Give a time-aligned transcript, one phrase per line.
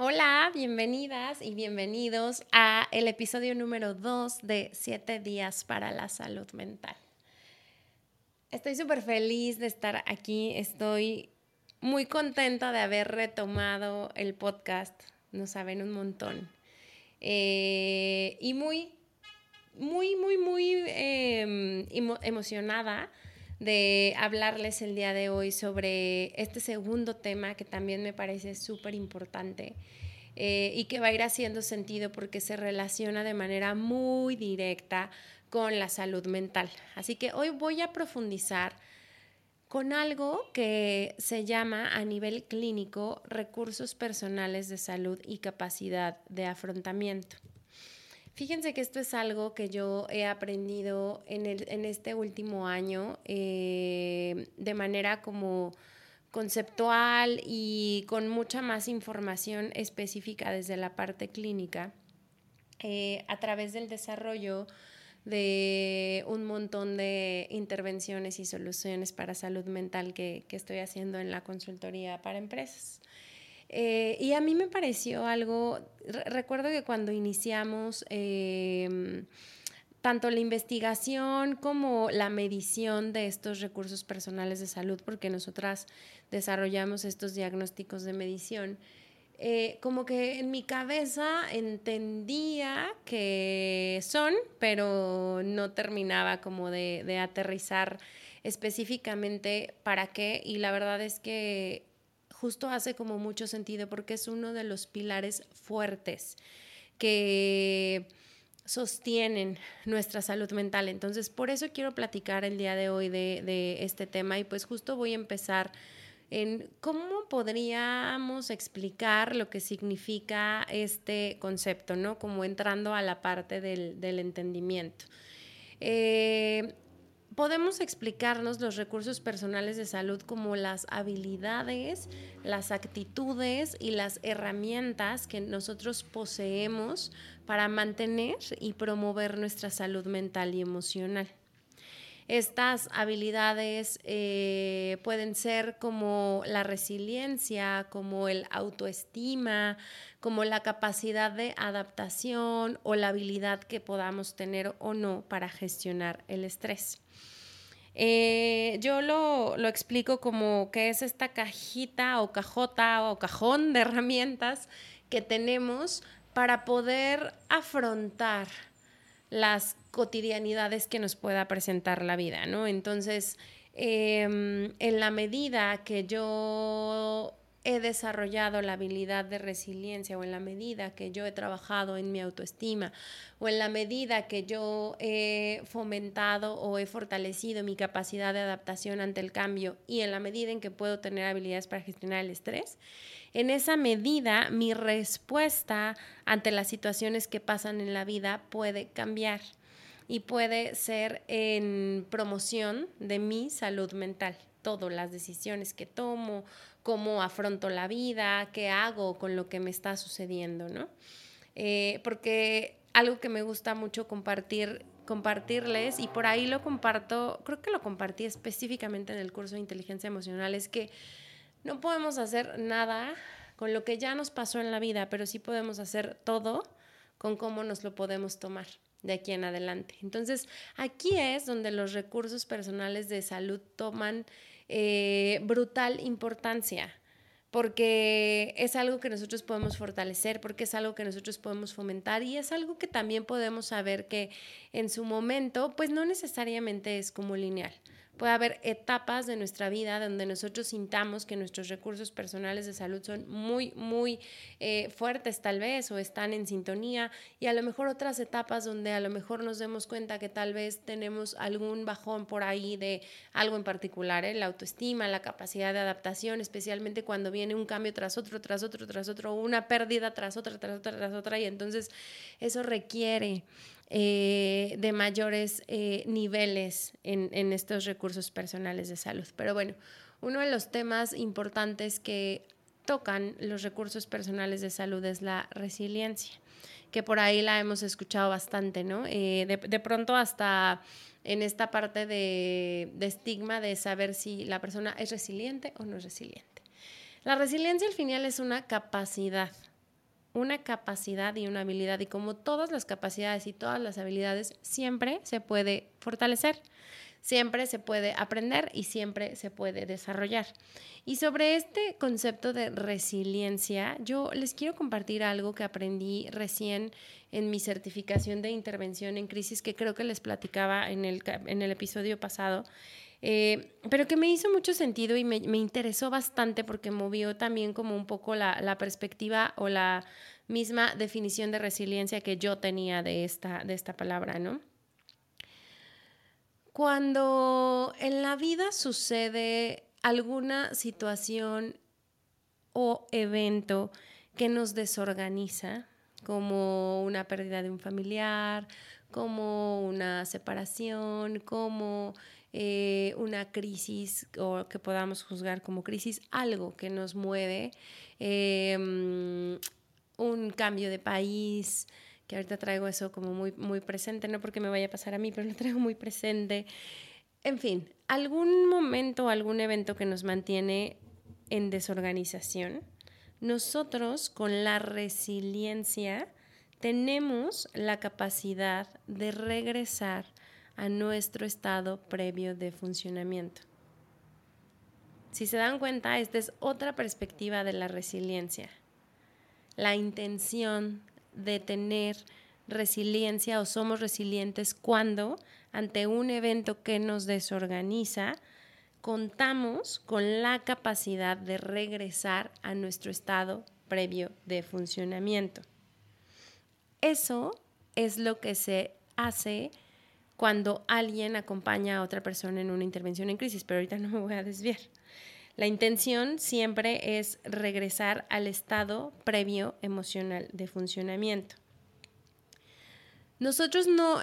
[0.00, 6.48] Hola, bienvenidas y bienvenidos a el episodio número 2 de 7 días para la salud
[6.52, 6.94] mental.
[8.52, 11.30] Estoy súper feliz de estar aquí, estoy
[11.80, 14.94] muy contenta de haber retomado el podcast,
[15.32, 16.48] no saben un montón.
[17.20, 18.94] Eh, y muy,
[19.74, 21.86] muy, muy, muy em,
[22.22, 23.10] emocionada
[23.58, 28.94] de hablarles el día de hoy sobre este segundo tema que también me parece súper
[28.94, 29.74] importante
[30.36, 35.10] eh, y que va a ir haciendo sentido porque se relaciona de manera muy directa
[35.50, 36.70] con la salud mental.
[36.94, 38.76] Así que hoy voy a profundizar
[39.66, 46.46] con algo que se llama a nivel clínico recursos personales de salud y capacidad de
[46.46, 47.36] afrontamiento.
[48.38, 54.74] Fíjense que esto es algo que yo he aprendido en, este último año eh, de
[54.74, 55.72] manera como
[56.30, 61.92] conceptual y con mucha más información específica desde la parte clínica
[62.78, 64.68] eh, a través del desarrollo
[65.24, 71.42] de un montón de intervenciones y soluciones para salud mental que estoy haciendo en la
[71.42, 73.00] consultoría para empresas.
[73.68, 75.80] Eh, y a mí me pareció algo,
[76.26, 79.26] recuerdo que cuando iniciamos em,
[80.00, 85.86] tanto la investigación como la medición de estos recursos personales de salud, porque nosotras
[86.30, 88.78] desarrollamos estos diagnósticos de medición,
[89.40, 97.18] eh, como que en mi cabeza entendía que son, pero no terminaba como de, de
[97.18, 98.00] aterrizar
[98.42, 100.40] específicamente para qué.
[100.44, 101.87] Y la verdad es que
[102.40, 106.36] justo hace como mucho sentido porque es uno de los pilares fuertes
[106.98, 108.06] que
[108.64, 110.88] sostienen nuestra salud mental.
[110.88, 114.94] Entonces, por eso quiero platicar el día de hoy de, este tema y pues justo
[114.96, 115.72] voy a empezar
[116.30, 122.18] en cómo podríamos explicar lo que significa este concepto, ¿no?
[122.18, 125.06] Como entrando a la parte del, entendimiento.
[125.80, 126.74] Eh,
[127.38, 132.08] podemos explicarnos los recursos personales de salud como las habilidades,
[132.42, 137.12] las actitudes y las herramientas que nosotros poseemos
[137.46, 141.28] para mantener y promover nuestra salud mental y emocional.
[142.28, 149.78] Estas habilidades eh, pueden ser como la resiliencia, como el autoestima,
[150.20, 156.22] como la capacidad de adaptación o la habilidad que podamos tener o no para gestionar
[156.28, 157.00] el estrés.
[157.94, 164.68] Eh, yo lo, explico como que es esta cajita o cajota o cajón de herramientas
[165.08, 166.02] que tenemos
[166.34, 168.46] para poder afrontar
[169.30, 172.66] las cotidianidades que nos pueda presentar la vida, ¿no?
[172.66, 173.36] Entonces,
[173.74, 177.34] em, en la medida que yo
[177.64, 182.12] he desarrollado la habilidad de resiliencia o en la medida que yo he trabajado en
[182.12, 182.92] mi autoestima
[183.38, 189.00] o en la medida que yo he fomentado o he fortalecido mi capacidad de adaptación
[189.00, 192.30] ante el cambio y en la medida en que puedo tener habilidades para gestionar el
[192.30, 192.78] estrés,
[193.34, 199.40] en esa medida mi respuesta ante las situaciones que pasan en la vida puede cambiar
[200.08, 204.36] y puede ser en promoción de mi salud mental.
[204.62, 206.44] Todo, las decisiones que tomo,
[206.88, 210.88] cómo afronto la vida, qué hago con lo que me está sucediendo, ¿no?
[211.54, 217.60] Eh, porque algo que me gusta mucho compartir compartirles y por ahí lo comparto, creo
[217.60, 220.90] que lo compartí específicamente en el curso de inteligencia emocional, es que
[221.62, 223.12] no podemos hacer nada
[223.56, 226.62] con lo que ya nos pasó en la vida, pero sí podemos hacer todo
[227.18, 228.66] con cómo nos lo podemos tomar
[229.02, 229.96] de aquí en adelante.
[230.00, 234.24] Entonces, aquí es donde los recursos personales de salud toman
[234.68, 236.92] eh, brutal importancia
[237.50, 242.36] porque es algo que nosotros podemos fortalecer, porque es algo que nosotros podemos fomentar y
[242.36, 244.30] es algo que también podemos saber que
[244.72, 247.72] en su momento, pues no necesariamente es como lineal,
[248.18, 253.00] Puede haber etapas de nuestra vida donde nosotros sintamos que nuestros recursos personales de salud
[253.00, 254.18] son muy, muy
[254.58, 258.90] eh, fuertes tal vez o están en sintonía y a lo mejor otras etapas donde
[258.90, 263.02] a lo mejor nos demos cuenta que tal vez tenemos algún bajón por ahí de
[263.32, 264.34] algo en particular, ¿eh?
[264.34, 268.84] la autoestima, la capacidad de adaptación, especialmente cuando viene un cambio tras otro, tras otro,
[268.88, 271.88] tras otro, una pérdida tras otra, tras otra, tras otra y entonces
[272.40, 273.44] eso requiere
[273.90, 279.26] eh, de mayores eh, niveles en, estos recursos personales de salud.
[279.34, 279.74] Pero bueno,
[280.20, 282.46] uno de los temas importantes que
[282.84, 286.34] tocan los recursos personales de salud es la resiliencia,
[286.90, 289.06] que por ahí la hemos escuchado bastante, ¿no?
[289.06, 290.82] Eh, de, de, pronto hasta
[291.24, 295.96] en esta parte de, de, estigma de saber si la persona es resiliente o no
[295.96, 296.62] es resiliente.
[297.24, 299.52] La resiliencia al final es una capacidad
[300.38, 305.20] una capacidad y una habilidad y como todas las capacidades y todas las habilidades siempre
[305.24, 306.60] se puede fortalecer,
[307.20, 310.46] siempre se puede aprender y siempre se puede desarrollar.
[311.04, 316.92] Y sobre este concepto de resiliencia, yo les quiero compartir algo que aprendí recién
[317.32, 321.62] en mi certificación de intervención en crisis que creo que les platicaba en el, en
[321.62, 322.64] el episodio pasado.
[323.20, 327.72] Eh, pero que me hizo mucho sentido y me, me, interesó bastante porque movió también
[327.72, 330.04] como un poco la, la, perspectiva o la
[330.46, 334.60] misma definición de resiliencia que yo tenía de esta, de esta palabra, ¿no?
[336.72, 341.74] Cuando en la vida sucede alguna situación
[342.72, 343.90] o evento
[344.36, 345.88] que nos desorganiza,
[346.24, 348.68] como una pérdida de un familiar,
[349.10, 352.14] como una separación, como
[352.52, 357.72] eh, una crisis o que podamos juzgar como crisis, algo que nos mueve,
[358.18, 358.76] eh,
[360.16, 361.86] un cambio de país,
[362.26, 365.18] que ahorita traigo eso como muy, muy presente, no porque me vaya a pasar a
[365.18, 366.66] mí, pero lo traigo muy presente.
[367.42, 370.98] En fin, algún momento, algún evento que nos mantiene
[371.50, 372.82] en desorganización,
[373.40, 376.28] nosotros con la resiliencia
[376.80, 380.26] tenemos la capacidad de regresar
[380.78, 383.60] a nuestro estado previo de funcionamiento.
[385.32, 388.70] Si se dan cuenta, esta es otra perspectiva de la resiliencia.
[389.76, 391.02] La intención
[391.34, 392.16] de tener
[392.68, 395.36] resiliencia o somos resilientes cuando
[395.72, 398.36] ante un evento que nos desorganiza,
[399.00, 405.62] contamos con la capacidad de regresar a nuestro estado previo de funcionamiento.
[407.00, 407.52] Eso
[407.94, 409.70] es lo que se hace
[410.38, 414.20] cuando alguien acompaña a otra persona en una intervención en crisis, pero ahorita no me
[414.20, 414.78] voy a desviar.
[415.56, 421.56] La intención siempre es regresar al estado previo emocional de funcionamiento.
[423.40, 424.20] Nosotros no,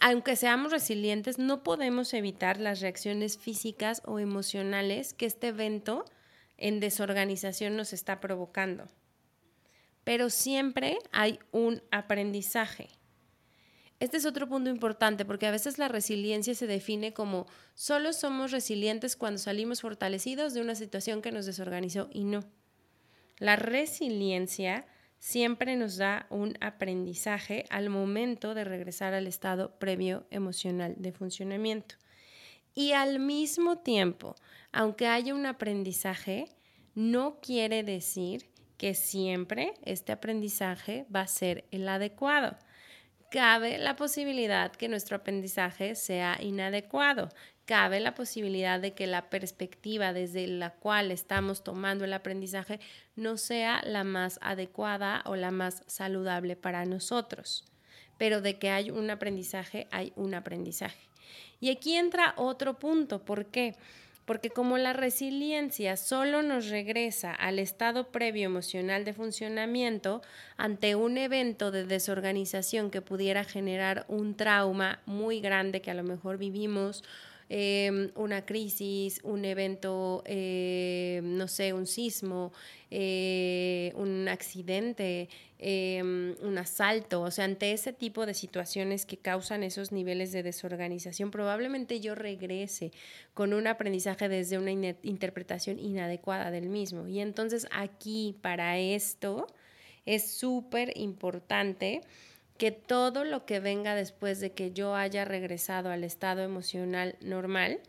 [0.00, 6.06] aunque seamos resilientes, no podemos evitar las reacciones físicas o emocionales que este evento
[6.56, 8.88] en desorganización nos está provocando.
[10.02, 12.88] Pero siempre hay un aprendizaje.
[14.02, 18.50] Este es otro punto importante porque a veces la resiliencia se define como solo somos
[18.50, 22.40] resilientes cuando salimos fortalecidos de una situación que nos desorganizó y no.
[23.38, 24.86] La resiliencia
[25.20, 31.94] siempre nos da un aprendizaje al momento de regresar al estado previo emocional de funcionamiento.
[32.74, 34.34] Y al mismo tiempo,
[34.72, 36.48] aunque haya un aprendizaje,
[36.96, 42.56] no quiere decir que siempre este aprendizaje va a ser el adecuado
[43.32, 47.30] cabe la posibilidad que nuestro aprendizaje sea inadecuado.
[47.64, 52.78] Cabe la posibilidad de que la perspectiva desde la cual estamos tomando el aprendizaje
[53.16, 57.64] no sea la más adecuada o la más saludable para nosotros.
[58.18, 61.08] Pero de que hay un aprendizaje, hay un aprendizaje.
[61.58, 63.24] Y aquí entra otro punto.
[63.24, 63.76] ¿Por qué?
[64.54, 70.22] Como la resiliencia solo nos regresa al estado previo emocional de funcionamiento
[70.56, 76.04] ante un evento de desorganización que pudiera generar un trauma muy grande que a lo
[76.04, 77.02] mejor vivimos,
[77.48, 82.52] eh, una crisis, un evento, eh, no sé, un sismo,
[82.90, 85.28] eh, un accidente,
[85.64, 90.42] Em, un asalto, o sea, ante ese tipo de situaciones que causan esos niveles de
[90.42, 92.90] desorganización, probablemente yo regrese
[93.32, 97.06] con un aprendizaje desde una interpretación inadecuada del mismo.
[97.06, 99.46] Y entonces aquí, para esto,
[100.04, 102.00] es súper importante
[102.62, 107.80] que todo lo que venga después de que yo haya regresado al estado emocional normal,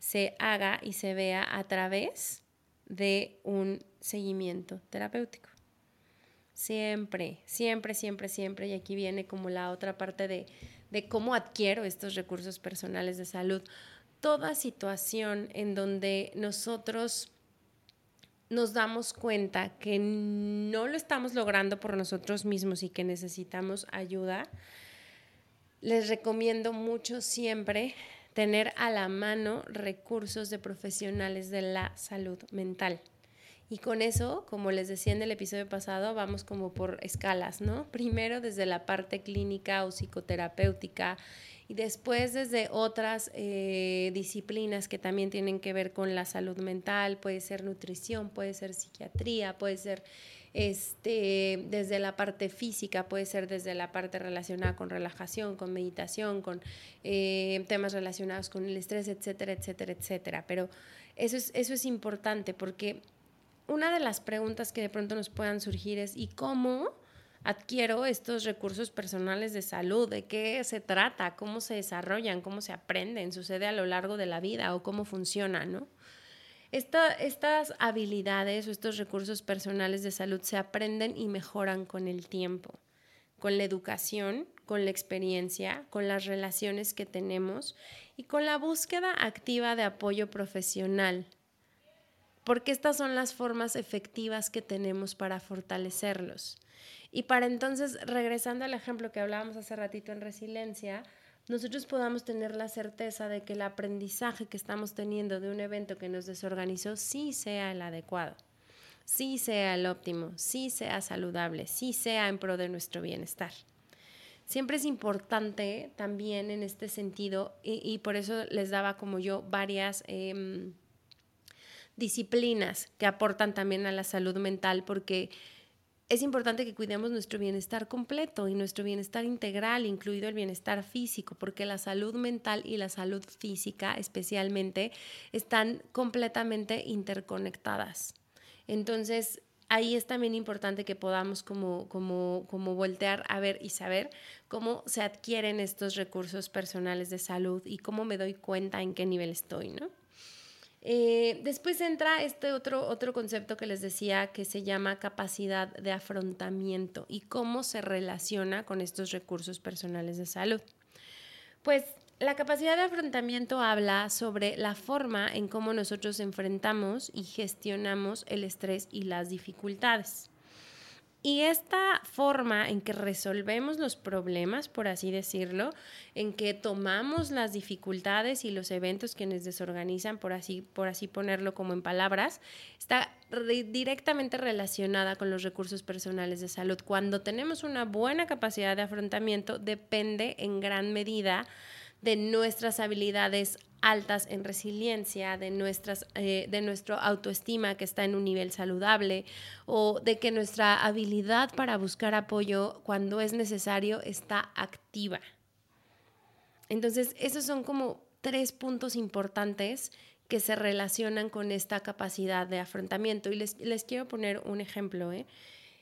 [0.00, 2.42] se haga y se vea a través
[2.86, 5.50] de un seguimiento terapéutico.
[6.52, 8.66] Siempre, siempre, siempre, siempre.
[8.66, 10.46] Y aquí viene como la otra parte de,
[10.90, 13.62] de cómo adquiero estos recursos personales de salud.
[14.18, 17.30] toda situación en donde nosotros
[18.50, 24.48] nos damos cuenta que no lo estamos logrando por nosotros mismos y que necesitamos ayuda,
[25.80, 27.94] les recomiendo mucho siempre
[28.32, 33.00] tener a la mano recursos de profesionales de la salud mental.
[33.70, 37.86] Y con eso, como les decía en el episodio pasado, vamos como por escalas, ¿no?
[37.90, 41.18] Primero desde la parte clínica o psicoterapéutica
[41.68, 47.18] y después desde otras eh, disciplinas que también tienen que ver con la salud mental,
[47.18, 50.02] puede ser nutrición, puede ser psiquiatría, puede ser
[50.54, 56.40] este, desde la parte física, puede ser desde la parte relacionada con relajación, con meditación,
[56.40, 56.62] con
[57.04, 60.44] eh, temas relacionados con el estrés, etcétera, etcétera, etcétera.
[60.46, 60.70] Pero
[61.16, 63.02] eso es, eso es importante porque
[63.66, 66.94] una de las preguntas que de pronto nos puedan surgir es ¿y cómo?
[67.44, 72.72] Adquiero estos recursos personales de salud, de qué se trata, cómo se desarrollan, cómo se
[72.72, 75.88] aprenden, sucede a lo largo de la vida o cómo funciona, ¿no?
[76.70, 82.78] estas habilidades o estos recursos personales de salud se aprenden y mejoran con el tiempo,
[83.38, 87.74] con la educación, con la experiencia, con las relaciones que tenemos
[88.16, 91.26] y con la búsqueda activa de apoyo profesional,
[92.44, 96.58] porque estas son las formas efectivas que tenemos para fortalecerlos.
[97.10, 101.02] Y para entonces, regresando al ejemplo que hablábamos hace ratito en resiliencia,
[101.48, 105.96] nosotros podamos tener la certeza de que el aprendizaje que estamos teniendo de un evento
[105.96, 108.36] que nos desorganizó sí sea el adecuado,
[109.06, 113.52] sí sea el óptimo, sí sea saludable, sí sea en pro de nuestro bienestar.
[114.44, 120.02] Siempre es importante también en este sentido, y, por eso les daba como yo varias
[120.06, 120.72] em,
[121.96, 125.30] disciplinas que aportan también a la salud mental, porque
[126.08, 131.34] es importante que cuidemos nuestro bienestar completo y nuestro bienestar integral, incluido el bienestar físico,
[131.34, 134.92] porque la salud mental y la salud física especialmente
[135.32, 138.14] están completamente interconectadas.
[138.66, 144.08] Entonces, ahí es también importante que podamos como, como, como voltear a ver y saber
[144.48, 149.04] cómo se adquieren estos recursos personales de salud y cómo me doy cuenta en qué
[149.04, 149.90] nivel estoy, ¿no?
[150.82, 155.92] Eh, después entra este otro, otro concepto que les decía que se llama capacidad de
[155.92, 160.60] afrontamiento y cómo se relaciona con estos recursos personales de salud.
[161.62, 161.84] Pues
[162.20, 168.44] la capacidad de afrontamiento habla sobre la forma en cómo nosotros enfrentamos y gestionamos el
[168.44, 170.30] estrés y las dificultades.
[171.20, 175.70] Y esta forma en que resolvemos los problemas, por así decirlo,
[176.14, 181.08] en que tomamos las dificultades y los eventos que nos desorganizan, por así, por así
[181.08, 182.40] ponerlo como en palabras,
[182.78, 183.10] está
[183.66, 186.78] directamente relacionada con los recursos personales de salud.
[186.84, 191.48] Cuando tenemos una buena capacidad de afrontamiento, depende en gran medida
[192.00, 198.14] de nuestras habilidades altas en resiliencia, de, nuestras, eh, de nuestra autoestima que está en
[198.14, 199.24] un nivel saludable
[199.66, 205.20] o de que nuestra habilidad para buscar apoyo cuando es necesario está activa.
[206.68, 209.92] Entonces, esos son como tres puntos importantes
[210.26, 213.30] que se relacionan con esta capacidad de afrontamiento.
[213.30, 215.12] Y les, les quiero poner un ejemplo.
[215.12, 215.24] ¿eh?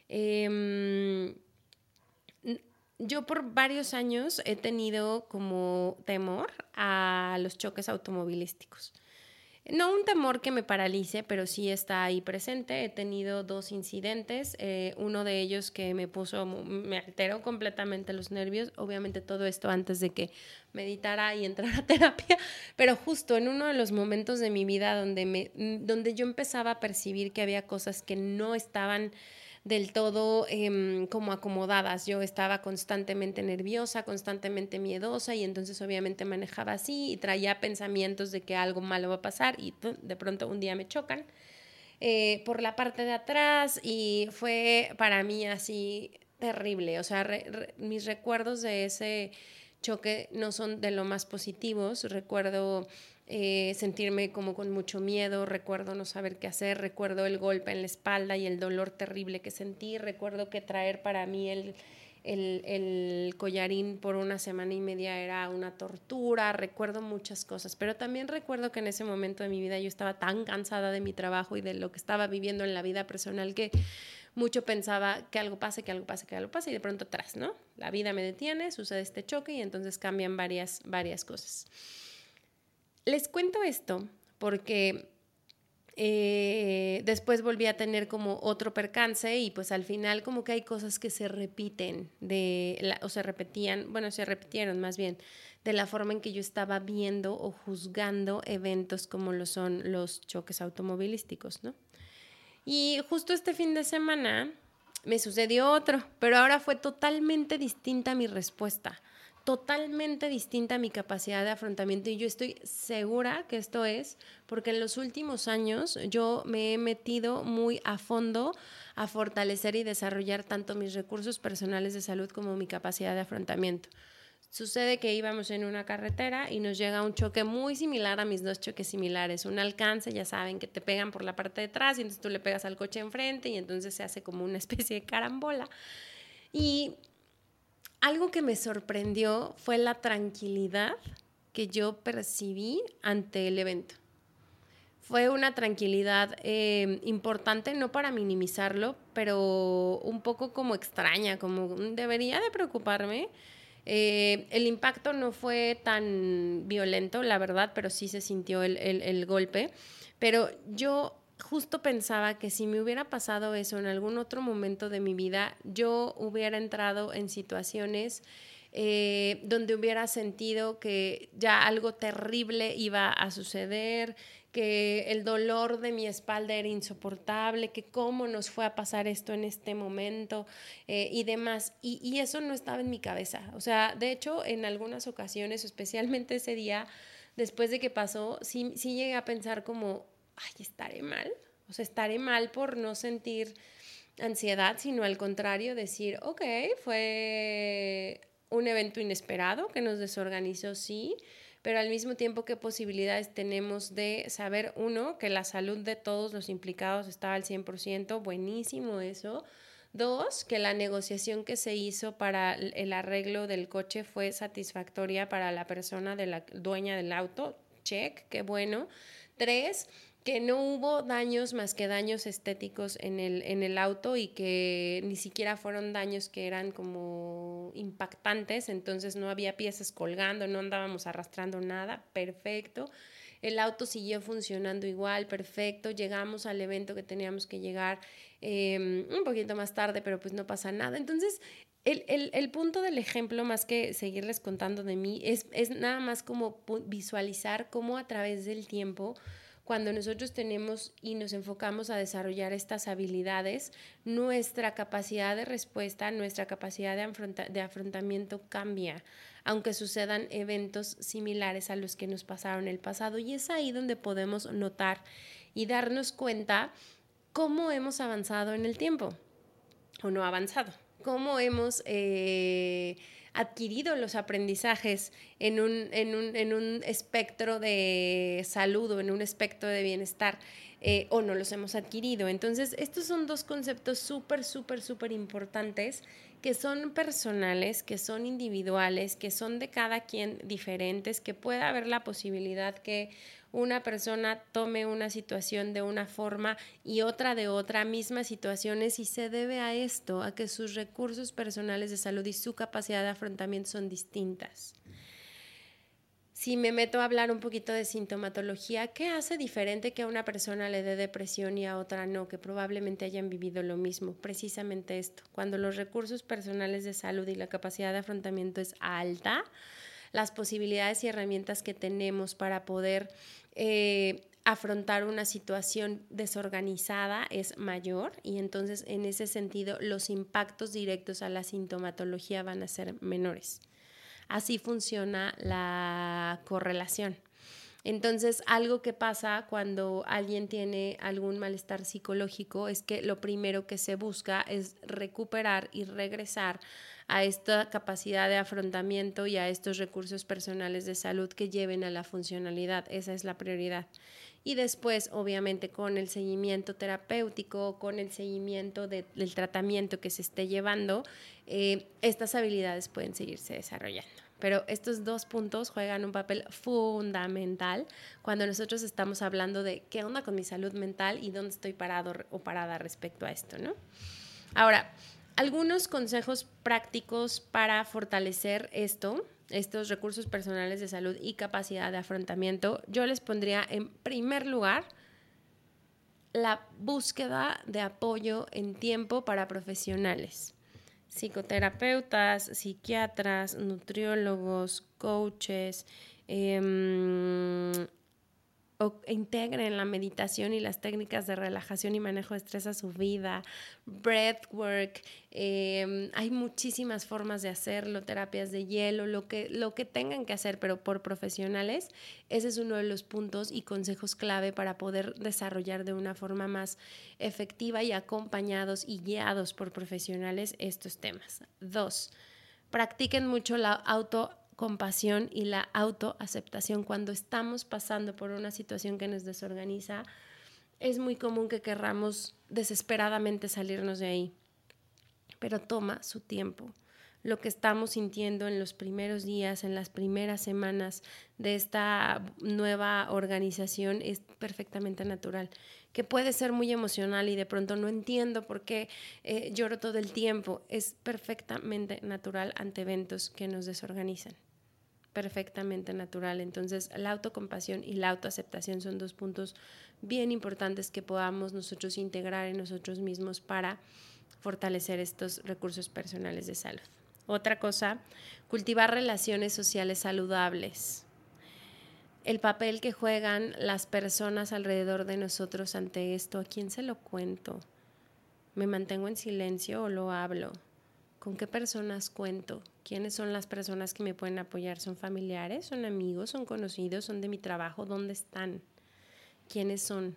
[0.08, 1.34] eh
[2.98, 8.92] yo por varios años he tenido como temor a los choques automovilísticos.
[9.68, 12.84] No un temor que me paralice, pero sí está ahí presente.
[12.84, 18.30] He tenido dos incidentes, eh, uno de ellos que me puso, me alteró completamente los
[18.30, 20.30] nervios, obviamente todo esto antes de que
[20.72, 22.38] meditara y entrara a terapia,
[22.76, 25.50] pero justo en uno de los momentos de mi vida donde, me,
[25.80, 29.10] donde yo empezaba a percibir que había cosas que no estaban
[29.66, 32.06] del todo em, como acomodadas.
[32.06, 38.42] Yo estaba constantemente nerviosa, constantemente miedosa y entonces obviamente manejaba así y traía pensamientos de
[38.42, 41.26] que algo malo va a pasar y de pronto un día me chocan
[42.00, 47.00] eh, por la parte de atrás y fue para mí así terrible.
[47.00, 47.26] O sea,
[47.76, 49.32] mis recuerdos de ese
[49.82, 52.04] choque no son de lo más positivos.
[52.04, 52.86] Recuerdo
[53.28, 57.80] eh, sentirme como con mucho miedo, recuerdo no saber qué hacer, recuerdo el golpe en
[57.80, 61.74] la espalda y el dolor terrible que sentí, recuerdo que traer para mí el,
[62.22, 68.28] el, collarín por una semana y media era una tortura, recuerdo muchas cosas, pero también
[68.28, 71.56] recuerdo que en ese momento de mi vida yo estaba tan cansada de mi trabajo
[71.56, 73.70] y de lo que estaba viviendo en la vida personal que
[74.36, 77.36] mucho pensaba que algo pase, que algo pase, que algo pase y de pronto atrás,
[77.36, 77.54] ¿no?
[77.76, 81.66] La vida me detiene, sucede este choque y entonces cambian varias, varias cosas.
[83.06, 85.08] Les cuento esto porque
[85.98, 90.62] Eh, después volví a tener como otro percance y pues al final como que hay
[90.62, 95.16] cosas que se repiten de o se repetían, bueno, se repitieron más bien
[95.64, 100.20] de la forma en que yo estaba viendo o juzgando eventos como lo son los
[100.20, 101.74] choques automovilísticos, ¿no?
[102.66, 104.52] Y justo este fin de semana
[105.04, 109.00] me sucedió otro, pero ahora fue totalmente distinta mi respuesta
[109.46, 114.70] totalmente distinta a mi capacidad de afrontamiento y yo estoy segura que esto es porque
[114.70, 118.56] en los últimos años yo me he metido muy a fondo
[118.96, 123.88] a fortalecer y desarrollar tanto mis recursos personales de salud como mi capacidad de afrontamiento.
[124.50, 128.42] Sucede que íbamos en una carretera y nos llega un choque muy similar a mis
[128.42, 129.46] dos choques similares.
[129.46, 132.30] Un alcance, ya saben, que te pegan por la parte de atrás y entonces tú
[132.30, 135.68] le pegas al coche enfrente y entonces se hace como una especie de carambola.
[136.52, 136.96] Y
[138.06, 140.94] algo que me sorprendió fue la tranquilidad
[141.52, 143.96] que yo percibí ante el evento.
[145.00, 152.40] Fue una tranquilidad eh, importante, no para minimizarlo, pero un poco como extraña, como debería
[152.40, 153.28] de preocuparme.
[153.86, 159.26] Eh, el impacto no fue tan violento, la verdad, pero sí se sintió el, el
[159.26, 159.70] golpe.
[160.20, 165.00] Pero yo justo pensaba que si me hubiera pasado eso en algún otro momento de
[165.00, 168.22] mi vida, yo hubiera entrado en situaciones
[168.78, 174.16] eh, donde hubiera sentido que ya algo terrible iba a suceder,
[174.52, 179.32] que el dolor de mi espalda era insoportable, que cómo nos fue a pasar esto
[179.32, 180.46] en este momento
[180.88, 181.74] eh, y demás.
[181.82, 183.50] Y, y eso no estaba en mi cabeza.
[183.54, 186.86] O sea, de hecho, en algunas ocasiones, especialmente ese día,
[187.36, 191.32] después de que pasó, sí, sí llegué a pensar como, ay, estaré mal.
[191.68, 193.54] O sea, estaré mal por no sentir
[194.20, 196.42] ansiedad, sino al contrario, decir, ok,
[196.84, 201.16] fue un evento inesperado que nos desorganizó, sí,
[201.62, 206.32] pero al mismo tiempo, ¿qué posibilidades tenemos de saber, uno, que la salud de todos
[206.32, 209.44] los implicados estaba al 100%, buenísimo eso.
[209.92, 215.50] Dos, que la negociación que se hizo para el arreglo del coche fue satisfactoria para
[215.52, 217.56] la persona de la dueña del auto.
[217.82, 218.88] Check, qué bueno.
[219.36, 219.88] Tres,
[220.26, 225.00] que no hubo daños más que daños estéticos en el, en el auto y que
[225.04, 231.06] ni siquiera fueron daños que eran como impactantes, entonces no había piezas colgando, no andábamos
[231.06, 232.90] arrastrando nada, perfecto.
[233.40, 235.92] El auto siguió funcionando igual, perfecto.
[235.92, 238.00] Llegamos al evento que teníamos que llegar
[238.40, 240.96] em, un poquito más tarde, pero pues no pasa nada.
[240.96, 241.40] Entonces,
[241.84, 246.00] el, el, el, punto del ejemplo, más que seguirles contando de mí, es, es nada
[246.00, 249.14] más como visualizar cómo a través del tiempo
[249.66, 253.72] cuando nosotros tenemos y nos enfocamos a desarrollar estas habilidades,
[254.04, 259.02] nuestra capacidad de respuesta, nuestra capacidad de, afrontamiento cambia,
[259.42, 263.18] aunque sucedan eventos similares a los que nos pasaron en el pasado.
[263.18, 265.02] Y es ahí donde podemos notar
[265.52, 266.72] y darnos cuenta
[267.32, 269.14] cómo hemos avanzado en el tiempo
[270.00, 271.82] o no avanzado, cómo hemos...
[271.86, 272.98] Eh,
[273.36, 279.22] adquirido los aprendizajes en un, en un, en un espectro de salud o en un
[279.22, 280.38] espectro de bienestar
[280.80, 282.28] eh, o no los hemos adquirido.
[282.28, 286.02] Entonces, estos son dos conceptos súper, súper, súper importantes
[286.46, 291.88] que son personales, que son individuales, que son de cada quien diferentes, que puede haber
[291.88, 293.10] la posibilidad que
[293.50, 299.06] una persona tome una situación de una forma y otra de otra, mismas situaciones, y
[299.06, 303.08] se debe a esto, a que sus recursos personales de salud y su capacidad de
[303.08, 304.74] afrontamiento son distintas.
[306.38, 310.26] Si me meto a hablar un poquito de sintomatología, ¿qué hace diferente que a una
[310.26, 314.12] persona le dé depresión y a otra no, que probablemente hayan vivido lo mismo?
[314.12, 319.44] Precisamente esto, cuando los recursos personales de salud y la capacidad de afrontamiento es alta,
[320.12, 323.08] las posibilidades y herramientas que tenemos para poder
[323.54, 331.22] eh, afrontar una situación desorganizada es mayor y entonces en ese sentido los impactos directos
[331.22, 333.62] a la sintomatología van a ser menores.
[334.28, 337.16] Así funciona la correlación.
[337.84, 343.78] Entonces, algo que pasa cuando alguien tiene algún malestar psicológico es que lo primero que
[343.78, 346.58] se busca es recuperar y regresar
[347.06, 351.90] a esta capacidad de afrontamiento y a estos recursos personales de salud que lleven a
[351.90, 352.84] la funcionalidad.
[352.90, 353.86] Esa es la prioridad.
[354.46, 360.46] Y después, obviamente, con el seguimiento terapéutico, con el seguimiento del tratamiento que se esté
[360.46, 361.02] llevando,
[361.48, 364.08] eh, estas habilidades pueden seguirse desarrollando.
[364.38, 367.88] Pero estos dos puntos juegan un papel fundamental
[368.22, 372.12] cuando nosotros estamos hablando de qué onda con mi salud mental y dónde estoy parado
[372.30, 373.74] o parada respecto a esto, ¿no?
[374.54, 374.92] Ahora,
[375.34, 382.82] algunos consejos prácticos para fortalecer esto, estos recursos personales de salud y capacidad de afrontamiento,
[382.86, 384.84] yo les pondría en primer lugar
[386.32, 390.54] la búsqueda de apoyo en tiempo para profesionales,
[391.08, 395.86] psicoterapeutas, psiquiatras, nutriólogos, coaches,
[396.28, 397.88] eh,
[398.78, 402.90] o integren la meditación y las técnicas de relajación y manejo de estrés a su
[402.90, 403.42] vida,
[403.86, 410.26] breathwork, em, hay muchísimas formas de hacerlo, terapias de hielo, lo que, lo que tengan
[410.26, 411.88] que hacer, pero por profesionales,
[412.28, 416.46] ese es uno de los puntos y consejos clave para poder desarrollar de una forma
[416.46, 416.76] más
[417.18, 421.44] efectiva y acompañados y guiados por profesionales estos temas.
[421.60, 422.10] Dos,
[422.70, 429.06] practiquen mucho la auto compasión y la autoaceptación cuando estamos pasando por una situación que
[429.06, 430.02] nos desorganiza,
[430.80, 434.32] es muy común que querramos desesperadamente salirnos de ahí,
[435.38, 436.72] pero toma su tiempo.
[437.22, 441.02] Lo que estamos sintiendo en los primeros días, en las primeras semanas
[441.38, 445.50] de esta nueva organización es perfectamente natural,
[445.92, 448.88] que puede ser muy emocional y de pronto no entiendo por qué
[449.24, 450.62] eh, lloro todo el tiempo.
[450.68, 454.36] Es perfectamente natural ante eventos que nos desorganizan
[455.16, 456.42] perfectamente natural.
[456.42, 459.54] Entonces, la autocompasión y la autoaceptación son dos puntos
[460.02, 463.78] bien importantes que podamos nosotros integrar en nosotros mismos para
[464.40, 466.82] fortalecer estos recursos personales de salud.
[467.26, 467.96] Otra cosa,
[468.48, 471.06] cultivar relaciones sociales saludables.
[472.24, 476.96] El papel que juegan las personas alrededor de nosotros ante esto, ¿a quién se lo
[476.96, 477.60] cuento?
[478.54, 480.52] ¿Me mantengo en silencio o lo hablo?
[481.26, 482.62] ¿Con qué personas cuento?
[482.84, 484.78] ¿Quiénes son las personas que me pueden apoyar?
[484.78, 485.64] ¿Son familiares?
[485.66, 486.30] ¿Son amigos?
[486.30, 487.04] ¿Son conocidos?
[487.04, 487.84] ¿Son de mi trabajo?
[487.84, 488.62] ¿Dónde están?
[489.48, 490.14] ¿Quiénes son?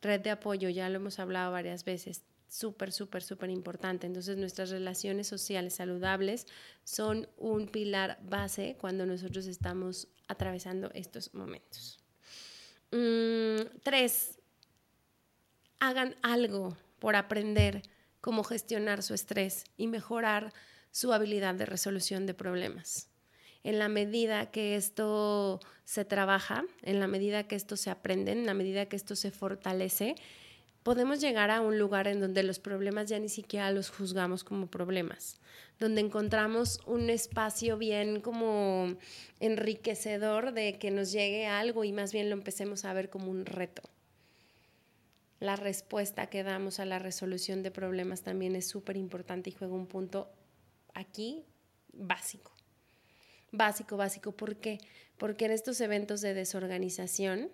[0.00, 4.06] Red de apoyo, ya lo hemos hablado varias veces, súper, súper, súper importante.
[4.06, 6.46] Entonces nuestras relaciones sociales saludables
[6.84, 11.98] son un pilar base cuando nosotros estamos atravesando estos momentos.
[12.92, 14.38] Mm, tres,
[15.80, 17.82] hagan algo por aprender
[18.20, 20.52] cómo gestionar su estrés y mejorar
[20.90, 23.08] su habilidad de resolución de problemas.
[23.62, 28.46] En la medida que esto se trabaja, en la medida que esto se aprende, en
[28.46, 30.14] la medida que esto se fortalece,
[30.82, 34.68] podemos llegar a un lugar en donde los problemas ya ni siquiera los juzgamos como
[34.68, 35.38] problemas,
[35.78, 38.96] donde encontramos un espacio bien como
[39.40, 43.44] enriquecedor de que nos llegue algo y más bien lo empecemos a ver como un
[43.44, 43.82] reto
[45.40, 49.74] la respuesta que damos a la resolución de problemas también es súper importante y juega
[49.74, 50.30] un punto
[50.94, 51.44] aquí
[51.92, 52.52] básico.
[53.50, 54.32] Básico, básico.
[54.32, 54.78] ¿Por qué?
[55.16, 57.50] Porque en estos eventos de desorganización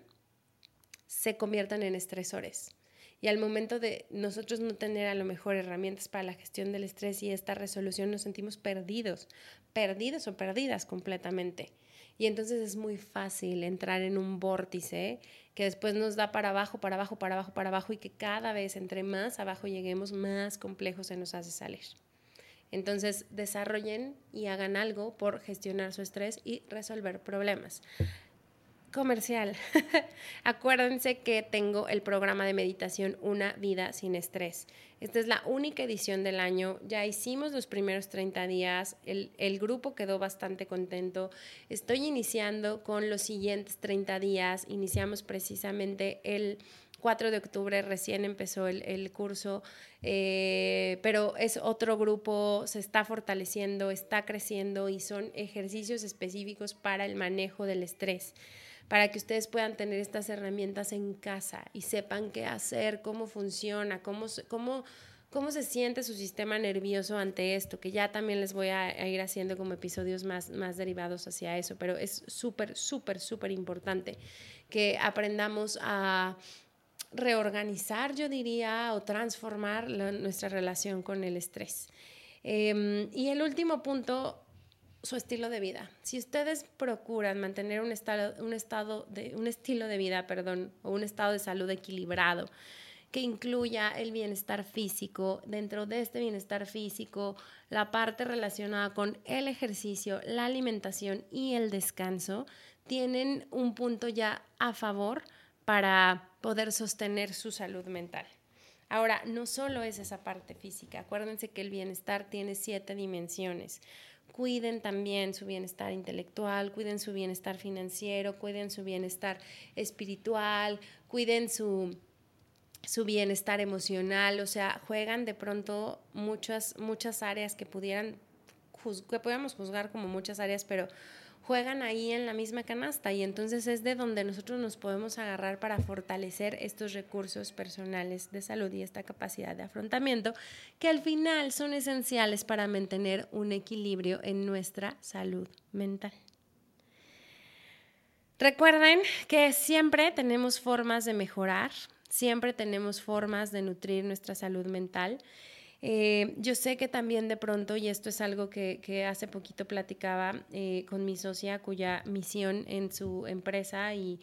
[1.07, 2.75] se convierten en estresores.
[3.19, 6.83] Y al momento de nosotros no tener a lo mejor herramientas para la gestión del
[6.83, 9.27] estrés y esta resolución, nos sentimos perdidos,
[9.73, 11.71] perdidos o perdidas completamente.
[12.19, 15.19] Y entonces es muy fácil entrar en un vórtice
[15.57, 18.53] que después nos da para abajo, para abajo, para abajo, para abajo y que cada
[18.53, 21.81] vez entre más abajo lleguemos, más complejo se nos hace salir.
[22.69, 27.81] Entonces, desarrollen y hagan algo por gestionar su estrés y resolver problemas
[28.97, 29.55] comercial.
[30.43, 34.67] Acuérdense que tengo el programa de meditación Una vida sin estrés.
[34.99, 36.79] Esta es la única edición del año.
[36.87, 38.97] Ya hicimos los primeros 30 días.
[39.05, 41.29] El, grupo quedó bastante contento.
[41.69, 44.65] Estoy iniciando con los siguientes 30 días.
[44.67, 46.57] Iniciamos precisamente el
[46.99, 49.61] 4 de octubre, recién empezó el, el curso,
[50.01, 57.05] eh, pero es otro grupo, se está fortaleciendo, está creciendo y son ejercicios específicos para
[57.05, 58.33] el manejo del estrés
[58.87, 64.01] para que ustedes puedan tener estas herramientas en casa y sepan qué hacer, cómo funciona,
[64.01, 64.85] cómo, cómo,
[65.29, 69.19] cómo se siente su sistema nervioso ante esto, que ya también les voy a, ir
[69.21, 74.17] haciendo como episodios más, más derivados hacia eso, pero es súper, súper, súper importante
[74.69, 76.37] que aprendamos a
[77.11, 81.89] reorganizar, yo diría, o transformar nuestra relación con el estrés.
[82.43, 84.46] Em, y el último punto
[85.07, 85.89] su estilo de vida.
[86.03, 90.91] Si ustedes procuran mantener un estado, un estado de, un estilo de vida, perdón, o
[90.91, 92.49] un estado de salud equilibrado,
[93.11, 97.37] que incluya el bienestar físico, dentro de este bienestar físico,
[97.69, 102.45] la parte relacionada con el ejercicio, la alimentación y el descanso,
[102.85, 105.23] tienen un punto ya a favor
[105.63, 108.25] para poder sostener su salud mental.
[108.89, 113.81] Ahora, no solo es esa parte física, acuérdense que el bienestar tiene siete dimensiones
[114.31, 119.39] cuiden también su bienestar intelectual, cuiden su bienestar financiero, cuiden su bienestar
[119.75, 121.97] espiritual, cuiden su,
[122.85, 128.17] su bienestar emocional, o sea, juegan de pronto muchas, muchas áreas que pudieran,
[129.09, 129.19] que
[129.55, 130.87] juzgar como muchas áreas, pero
[131.47, 135.59] juegan ahí en la misma canasta y entonces es de donde nosotros nos podemos agarrar
[135.59, 140.33] para fortalecer estos recursos personales de salud y esta capacidad de afrontamiento
[140.77, 146.11] que al final son esenciales para mantener un equilibrio en nuestra salud mental.
[148.39, 151.71] Recuerden que siempre tenemos formas de mejorar,
[152.09, 155.19] siempre tenemos formas de nutrir nuestra salud mental
[155.81, 160.43] eh, yo sé que también de pronto, y esto es algo que, hace poquito platicaba
[160.51, 164.19] eh, con mi socia, cuya misión en su empresa y,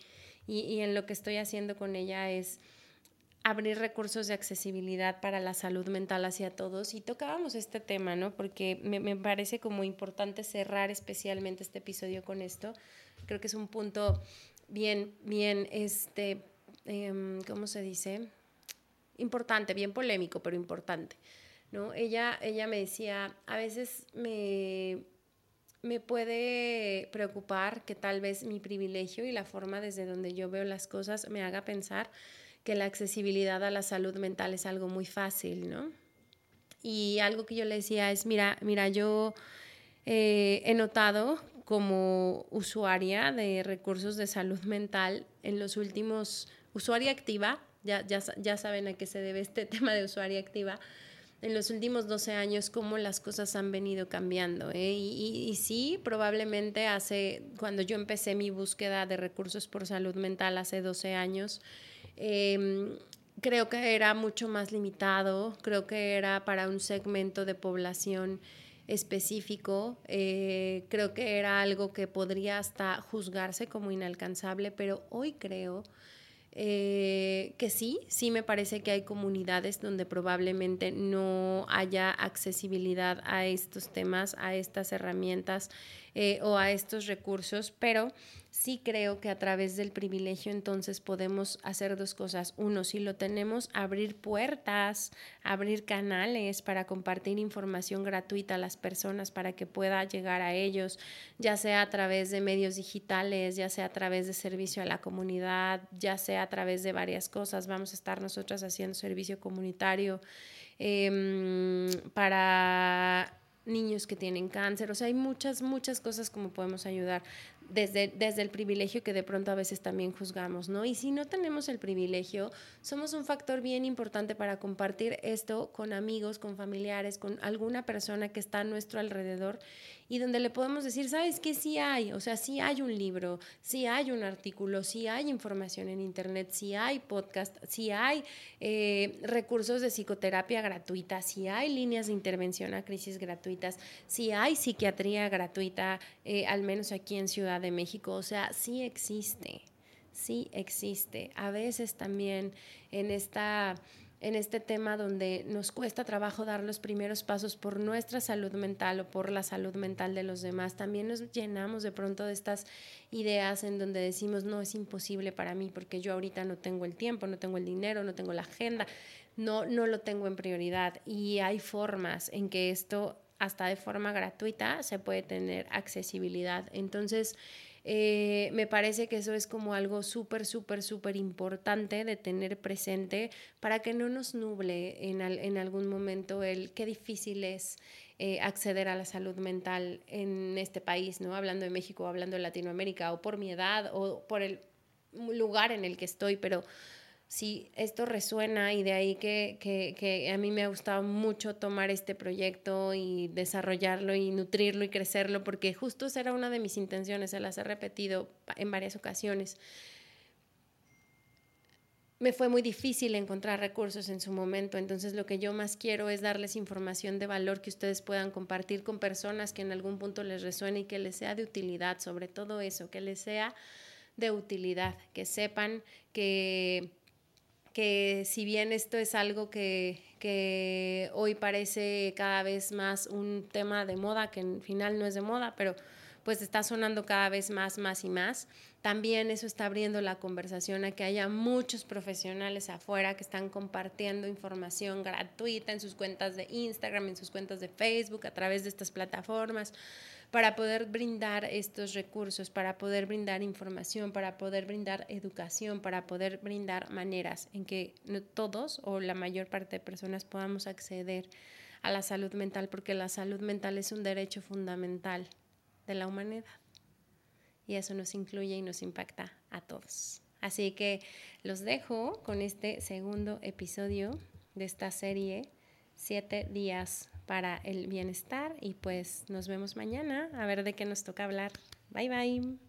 [0.46, 2.60] en lo que estoy haciendo con ella es
[3.44, 8.34] abrir recursos de accesibilidad para la salud mental hacia todos y tocábamos este tema, ¿no?
[8.34, 12.74] Porque me, parece como importante cerrar especialmente este episodio con esto.
[13.26, 14.22] Creo que es un punto
[14.68, 16.44] bien, bien, este,
[16.84, 18.28] em, ¿cómo se dice?
[19.18, 21.16] Importante, bien polémico, pero importante.
[21.74, 21.92] ¿No?
[21.92, 25.00] Ella, ella me decía, a veces me,
[25.82, 30.64] me puede preocupar que tal vez mi privilegio y la forma desde donde yo veo
[30.64, 32.10] las cosas me haga pensar
[32.62, 35.90] que la accesibilidad a la salud mental es algo muy fácil, ¿no?
[36.82, 39.34] Y algo que yo le decía es, mira, mira, yo
[40.06, 47.58] eh, he notado como usuaria de recursos de salud mental en los últimos, usuaria activa,
[47.82, 50.78] ya, ya, ya saben a qué se debe este tema de usuaria activa,
[51.44, 54.70] en los últimos 12 años cómo las cosas han venido cambiando.
[54.70, 54.94] ¿eh?
[54.94, 60.80] Y, sí, probablemente hace, cuando yo empecé mi búsqueda de recursos por salud mental hace
[60.80, 61.60] 12 años,
[62.16, 62.96] em,
[63.42, 68.40] creo que era mucho más limitado, creo que era para un segmento de población
[68.86, 75.84] específico, eh, creo que era algo que podría hasta juzgarse como inalcanzable, pero hoy creo
[76.56, 83.44] eh, que sí, sí me parece que hay comunidades donde probablemente no haya accesibilidad a
[83.46, 85.70] estos temas, a estas herramientas
[86.14, 88.12] eh, o a estos recursos, pero
[88.54, 92.54] sí creo que a través del privilegio entonces podemos hacer dos cosas.
[92.56, 95.10] Uno, si lo tenemos, abrir puertas,
[95.42, 101.00] abrir canales para compartir información gratuita a las personas para que pueda llegar a ellos,
[101.38, 105.00] ya sea a través de medios digitales, ya sea a través de servicio a la
[105.00, 107.66] comunidad, ya sea a través de varias cosas.
[107.66, 110.20] Vamos a estar nosotras haciendo servicio comunitario
[110.78, 117.22] em, para niños que tienen cáncer, o sea, hay muchas, muchas cosas como podemos ayudar
[117.70, 120.84] desde, desde el privilegio que de pronto a veces también juzgamos, ¿no?
[120.84, 122.50] Y si no tenemos el privilegio,
[122.82, 128.28] somos un factor bien importante para compartir esto con amigos, con familiares, con alguna persona
[128.28, 129.58] que está a nuestro alrededor
[130.08, 131.54] y donde le podemos decir, ¿sabes qué?
[131.54, 135.88] Sí hay, o sea, sí hay un libro, sí hay un artículo, sí hay información
[135.88, 138.22] en Internet, sí hay podcast, sí hay
[138.60, 144.56] eh, recursos de psicoterapia gratuita, sí hay líneas de intervención a crisis gratuitas, sí hay
[144.56, 149.62] psiquiatría gratuita, eh, al menos aquí en Ciudad de México, o sea, sí existe,
[150.12, 151.30] sí existe.
[151.34, 152.52] A veces también
[152.92, 153.74] en esta
[154.24, 159.00] en este tema donde nos cuesta trabajo dar los primeros pasos por nuestra salud mental
[159.00, 162.66] o por la salud mental de los demás, también nos llenamos de pronto de estas
[163.10, 166.96] ideas en donde decimos, no, es imposible para mí porque yo ahorita no tengo el
[166.96, 168.86] tiempo, no tengo el dinero, no tengo la agenda,
[169.36, 171.02] no, no lo tengo en prioridad.
[171.04, 176.70] Y hay formas en que esto, hasta de forma gratuita, se puede tener accesibilidad.
[176.72, 177.36] Entonces,
[177.84, 183.30] eh, me parece que eso es como algo súper, súper, súper importante de tener presente
[183.60, 187.76] para que no nos nuble en, en algún momento el qué difícil es
[188.18, 191.34] eh, acceder a la salud mental en este país, ¿no?
[191.34, 194.60] Hablando de México, hablando de Latinoamérica, o por mi edad, o por el
[195.12, 196.64] lugar en el que estoy, pero
[197.34, 201.56] si esto resuena y de ahí que, que, que, a mí me ha gustado mucho
[201.56, 206.60] tomar este proyecto y desarrollarlo y nutrirlo y crecerlo, porque justo esa era una de
[206.60, 209.56] mis intenciones, se las he repetido en varias ocasiones.
[212.20, 216.10] Me fue muy difícil encontrar recursos en su momento, entonces lo que yo más quiero
[216.10, 220.22] es darles información de valor que ustedes puedan compartir con personas que en algún punto
[220.22, 223.56] les resuene y que les sea de utilidad, sobre todo eso, que les sea
[224.16, 226.92] de utilidad, que sepan que
[227.74, 230.00] que si bien esto es algo que,
[231.12, 235.20] hoy parece cada vez más un tema de moda, que en final no es de
[235.20, 235.76] moda, pero
[236.22, 238.48] pues está sonando cada vez más, más y más.
[238.80, 244.26] También eso está abriendo la conversación a que haya muchos profesionales afuera que están compartiendo
[244.26, 248.70] información gratuita en sus cuentas de Instagram, en sus cuentas de Facebook, a través de
[248.70, 249.74] estas plataformas
[250.34, 256.38] para poder brindar estos recursos, para poder brindar información, para poder brindar educación, para poder
[256.38, 257.94] brindar maneras en que
[258.34, 261.28] todos o la mayor parte de personas podamos acceder
[261.82, 265.28] a la salud mental, porque la salud mental es un derecho fundamental
[265.86, 266.44] de la humanidad.
[267.68, 270.20] y eso nos incluye y nos impacta a todos.
[270.40, 270.98] Así que
[271.44, 274.18] los dejo con este segundo episodio
[274.56, 275.42] de esta serie,
[275.94, 281.04] siete días para el bienestar y pues nos vemos mañana a ver de qué nos
[281.04, 281.52] toca hablar.
[281.90, 282.63] Bye bye.